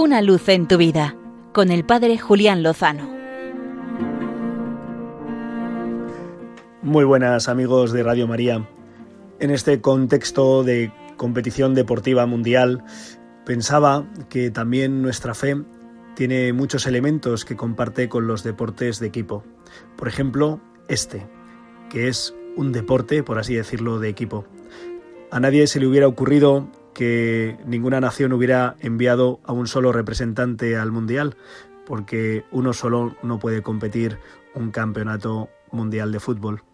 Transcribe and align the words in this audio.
Una 0.00 0.22
luz 0.22 0.48
en 0.48 0.68
tu 0.68 0.76
vida 0.76 1.16
con 1.52 1.72
el 1.72 1.84
Padre 1.84 2.18
Julián 2.18 2.62
Lozano. 2.62 3.10
Muy 6.82 7.04
buenas 7.04 7.48
amigos 7.48 7.90
de 7.90 8.04
Radio 8.04 8.28
María. 8.28 8.68
En 9.40 9.50
este 9.50 9.80
contexto 9.80 10.62
de 10.62 10.92
competición 11.16 11.74
deportiva 11.74 12.26
mundial, 12.26 12.84
pensaba 13.44 14.06
que 14.28 14.52
también 14.52 15.02
nuestra 15.02 15.34
fe 15.34 15.56
tiene 16.14 16.52
muchos 16.52 16.86
elementos 16.86 17.44
que 17.44 17.56
comparte 17.56 18.08
con 18.08 18.28
los 18.28 18.44
deportes 18.44 19.00
de 19.00 19.08
equipo. 19.08 19.42
Por 19.96 20.06
ejemplo, 20.06 20.60
este, 20.86 21.26
que 21.90 22.06
es 22.06 22.36
un 22.56 22.70
deporte, 22.70 23.24
por 23.24 23.40
así 23.40 23.56
decirlo, 23.56 23.98
de 23.98 24.10
equipo. 24.10 24.44
A 25.32 25.40
nadie 25.40 25.66
se 25.66 25.80
le 25.80 25.88
hubiera 25.88 26.06
ocurrido 26.06 26.68
que 26.98 27.56
ninguna 27.64 28.00
nación 28.00 28.32
hubiera 28.32 28.74
enviado 28.80 29.38
a 29.44 29.52
un 29.52 29.68
solo 29.68 29.92
representante 29.92 30.76
al 30.76 30.90
Mundial, 30.90 31.36
porque 31.86 32.44
uno 32.50 32.72
solo 32.72 33.14
no 33.22 33.38
puede 33.38 33.62
competir 33.62 34.18
un 34.52 34.72
campeonato 34.72 35.48
mundial 35.70 36.10
de 36.10 36.18
fútbol. 36.18 36.64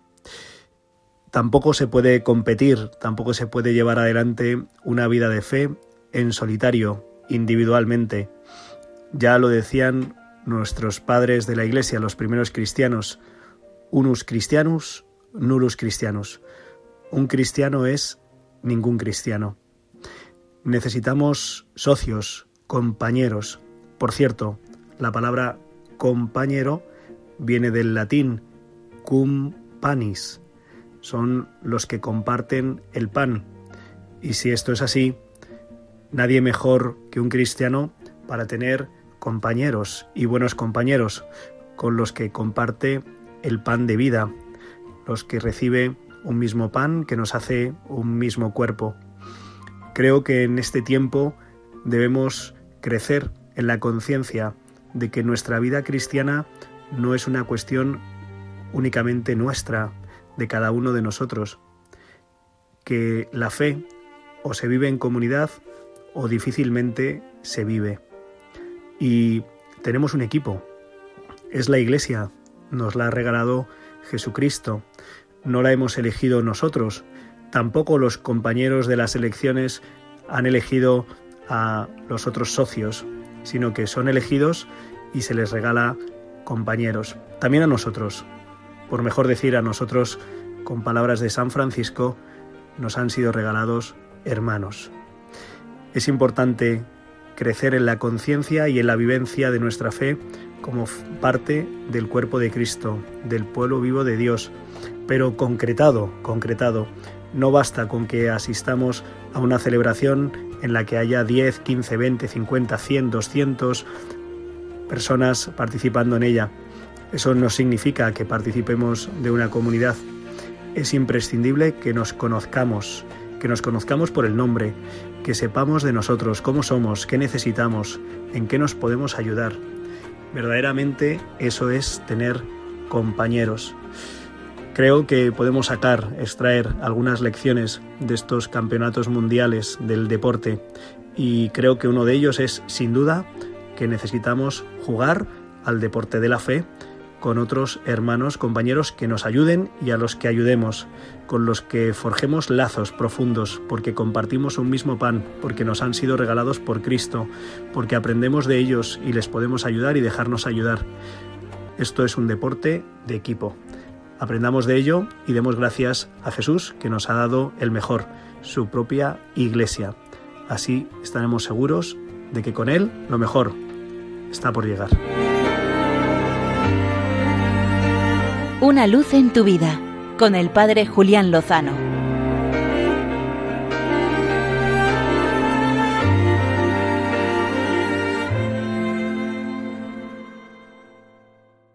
Tampoco 1.30 1.74
se 1.74 1.88
puede 1.88 2.23
competir, 2.23 2.88
tampoco 3.02 3.34
se 3.34 3.47
puede 3.47 3.74
llevar 3.74 3.98
adelante 3.98 4.64
una 4.83 5.09
vida 5.09 5.28
de 5.28 5.42
fe 5.42 5.69
en 6.12 6.33
solitario, 6.33 7.05
individualmente. 7.28 8.30
Ya 9.12 9.36
lo 9.36 9.48
decían 9.48 10.16
nuestros 10.47 11.00
padres 11.00 11.47
de 11.47 11.56
la 11.56 11.66
Iglesia, 11.66 12.00
los 12.00 12.16
primeros 12.16 12.50
cristianos, 12.50 13.20
unus 13.91 14.25
christianus, 14.25 15.05
nullus 15.34 15.77
christianus. 15.77 16.41
Un 17.11 17.27
cristiano 17.27 17.84
es 17.84 18.19
ningún 18.62 18.97
cristiano. 18.97 19.59
Necesitamos 20.64 21.66
socios, 21.74 22.46
compañeros. 22.66 23.60
Por 23.98 24.12
cierto, 24.12 24.59
la 24.98 25.12
palabra 25.12 25.58
compañero 25.98 26.83
viene 27.39 27.70
del 27.70 27.92
latín 27.92 28.41
cum 29.02 29.52
panis. 29.80 30.41
Son 31.00 31.50
los 31.62 31.84
que 31.84 32.00
comparten 32.00 32.80
el 32.94 33.11
pan. 33.11 33.44
Y 34.22 34.33
si 34.33 34.52
esto 34.52 34.72
es 34.72 34.80
así, 34.80 35.14
nadie 36.12 36.41
mejor 36.41 36.96
que 37.11 37.20
un 37.20 37.28
cristiano 37.28 37.92
para 38.27 38.46
tener 38.46 38.89
compañeros 39.19 40.06
y 40.14 40.24
buenos 40.24 40.55
compañeros 40.55 41.27
con 41.77 41.98
los 41.98 42.12
que 42.12 42.33
comparte 42.33 43.02
el 43.42 43.62
pan 43.62 43.86
de 43.86 43.98
vida, 43.98 44.33
los 45.06 45.24
que 45.24 45.41
recibe 45.41 45.94
un 46.24 46.39
mismo 46.39 46.72
pan 46.72 47.05
que 47.05 47.17
nos 47.17 47.34
hace 47.34 47.74
un 47.86 48.17
mismo 48.17 48.55
cuerpo. 48.55 48.94
Creo 49.95 50.25
que 50.25 50.42
en 50.42 50.59
este 50.59 50.83
tiempo 50.83 51.34
debemos 51.84 52.55
crecer 52.81 53.31
en 53.55 53.69
la 53.69 53.78
conciencia 53.78 54.55
de 54.92 55.11
que 55.11 55.23
nuestra 55.23 55.61
vida 55.61 55.84
cristiana 55.84 56.47
no 56.91 57.14
es 57.14 57.28
una 57.28 57.45
cuestión 57.45 58.01
únicamente 58.73 59.36
nuestra, 59.36 59.92
de 60.36 60.48
cada 60.48 60.73
uno 60.73 60.92
de 60.92 61.01
nosotros, 61.01 61.61
que 62.83 63.28
la 63.33 63.51
fe 63.51 63.86
o 64.42 64.53
se 64.53 64.67
vive 64.67 64.89
en 64.89 64.98
comunidad 64.98 65.48
o 66.12 66.27
difícilmente 66.27 67.23
se 67.42 67.64
vive. 67.64 68.01
Y 68.98 69.45
tenemos 69.83 70.12
un 70.12 70.23
equipo, 70.23 70.61
es 71.53 71.69
la 71.69 71.79
Iglesia, 71.79 72.33
nos 72.73 72.97
la 72.97 73.06
ha 73.06 73.11
regalado 73.11 73.69
Jesucristo, 74.11 74.83
no 75.45 75.62
la 75.62 75.70
hemos 75.73 75.98
elegido 75.98 76.42
nosotros, 76.42 77.05
Tampoco 77.55 77.98
los 77.98 78.19
compañeros 78.19 78.88
de 78.88 78.97
las 78.97 79.14
elecciones 79.14 79.80
han 80.28 80.44
elegido 80.44 81.06
a 81.48 81.86
los 82.08 82.27
otros 82.27 82.52
socios, 82.52 83.06
sino 83.44 83.72
que 83.72 83.86
son 83.86 84.08
elegidos 84.08 84.66
y 85.12 85.20
se 85.20 85.34
les 85.34 85.52
regala 85.52 85.96
compañeros. 86.42 87.14
También 87.38 87.62
a 87.62 87.69
nosotros, 87.69 88.24
por 88.91 89.05
mejor 89.05 89.29
decir 89.29 89.56
a 89.56 89.62
nosotros, 89.62 90.18
con 90.64 90.83
palabras 90.83 91.20
de 91.20 91.30
San 91.30 91.52
Francisco, 91.52 92.17
nos 92.77 92.98
han 92.98 93.08
sido 93.08 93.30
regalados 93.30 93.95
hermanos. 94.24 94.90
Es 95.95 96.08
importante 96.08 96.83
crecer 97.36 97.77
en 97.77 97.86
la 97.86 98.00
conciencia 98.00 98.68
y 98.68 98.80
en 98.80 98.89
la 98.89 98.96
vivencia 98.96 99.52
de 99.52 99.61
nuestra 99.61 99.92
fe 99.92 100.18
como 100.61 100.86
parte 101.20 101.68
del 101.92 102.08
cuerpo 102.08 102.40
de 102.40 102.50
Cristo, 102.50 102.98
del 103.23 103.45
pueblo 103.45 103.80
vivo 103.80 104.02
de 104.02 104.17
Dios, 104.17 104.50
pero 105.06 105.36
concretado, 105.36 106.11
concretado, 106.23 106.89
no 107.34 107.50
basta 107.50 107.89
con 107.89 108.06
que 108.06 108.30
asistamos 108.30 109.05
a 109.33 109.40
una 109.40 109.58
celebración 109.58 110.33
en 110.62 110.72
la 110.72 110.86
que 110.86 110.96
haya 110.96 111.24
10, 111.24 111.58
15, 111.61 111.96
20, 111.96 112.28
50, 112.28 112.78
100, 112.78 113.11
200 113.11 113.86
personas 114.89 115.50
participando 115.56 116.17
en 116.17 116.23
ella. 116.23 116.50
Eso 117.12 117.34
no 117.34 117.50
significa 117.50 118.12
que 118.12 118.24
participemos 118.24 119.08
de 119.23 119.30
una 119.30 119.50
comunidad. 119.50 119.96
Es 120.74 120.94
imprescindible 120.94 121.74
que 121.74 121.92
nos 121.92 122.12
conozcamos, 122.12 123.05
que 123.40 123.48
nos 123.48 123.62
conozcamos 123.62 124.11
por 124.11 124.24
el 124.24 124.36
nombre, 124.36 124.74
que 125.23 125.34
sepamos 125.34 125.83
de 125.83 125.92
nosotros 125.92 126.40
cómo 126.40 126.62
somos, 126.62 127.06
qué 127.06 127.18
necesitamos, 127.18 128.00
en 128.32 128.49
qué 128.49 128.58
nos 128.58 128.75
podemos 128.75 129.19
ayudar. 129.19 129.52
Verdaderamente 130.34 131.20
eso 131.38 131.70
es 131.70 132.02
tener 132.06 132.43
compañeros. 132.88 133.75
Creo 134.75 135.06
que 135.06 135.31
podemos 135.31 135.67
sacar, 135.67 136.17
extraer 136.19 136.75
algunas 136.82 137.20
lecciones 137.20 137.81
de 138.00 138.14
estos 138.14 138.49
campeonatos 138.49 139.06
mundiales 139.06 139.79
del 139.81 140.08
deporte 140.08 140.61
y 141.17 141.50
creo 141.50 141.79
que 141.79 141.87
uno 141.87 142.05
de 142.05 142.14
ellos 142.14 142.40
es, 142.40 142.61
sin 142.67 142.93
duda, 142.93 143.25
que 143.76 143.87
necesitamos 143.87 144.64
jugar 144.85 145.29
al 145.64 145.79
deporte 145.79 146.19
de 146.19 146.29
la 146.29 146.40
fe 146.40 146.64
con 147.20 147.38
otros 147.38 147.79
hermanos, 147.87 148.37
compañeros 148.37 148.90
que 148.90 149.06
nos 149.06 149.25
ayuden 149.25 149.70
y 149.81 149.93
a 149.93 149.96
los 149.96 150.17
que 150.17 150.26
ayudemos, 150.26 150.88
con 151.29 151.46
los 151.46 151.62
que 151.62 151.94
forjemos 151.94 152.50
lazos 152.50 152.91
profundos, 152.91 153.62
porque 153.69 153.94
compartimos 153.94 154.58
un 154.58 154.70
mismo 154.70 154.99
pan, 154.99 155.25
porque 155.41 155.64
nos 155.64 155.82
han 155.82 155.94
sido 155.94 156.17
regalados 156.17 156.58
por 156.58 156.82
Cristo, 156.82 157.29
porque 157.73 157.94
aprendemos 157.94 158.46
de 158.46 158.58
ellos 158.58 159.00
y 159.06 159.12
les 159.12 159.29
podemos 159.29 159.64
ayudar 159.67 159.96
y 159.96 160.00
dejarnos 160.00 160.49
ayudar. 160.49 160.85
Esto 161.79 162.05
es 162.05 162.19
un 162.19 162.26
deporte 162.26 162.85
de 163.06 163.14
equipo. 163.14 163.56
Aprendamos 164.19 164.67
de 164.67 164.76
ello 164.76 165.06
y 165.26 165.32
demos 165.32 165.56
gracias 165.56 166.08
a 166.23 166.31
Jesús 166.31 166.75
que 166.79 166.88
nos 166.88 167.11
ha 167.11 167.14
dado 167.14 167.52
el 167.61 167.70
mejor, 167.70 168.06
su 168.43 168.69
propia 168.69 169.19
iglesia. 169.35 169.94
Así 170.49 170.88
estaremos 171.02 171.44
seguros 171.44 171.97
de 172.32 172.43
que 172.43 172.53
con 172.53 172.69
Él 172.69 172.91
lo 173.08 173.19
mejor 173.19 173.53
está 174.31 174.53
por 174.53 174.67
llegar. 174.67 174.91
Una 178.61 178.87
luz 178.87 179.12
en 179.14 179.32
tu 179.32 179.44
vida 179.44 179.79
con 180.19 180.35
el 180.35 180.49
Padre 180.49 180.87
Julián 180.87 181.31
Lozano. 181.31 182.04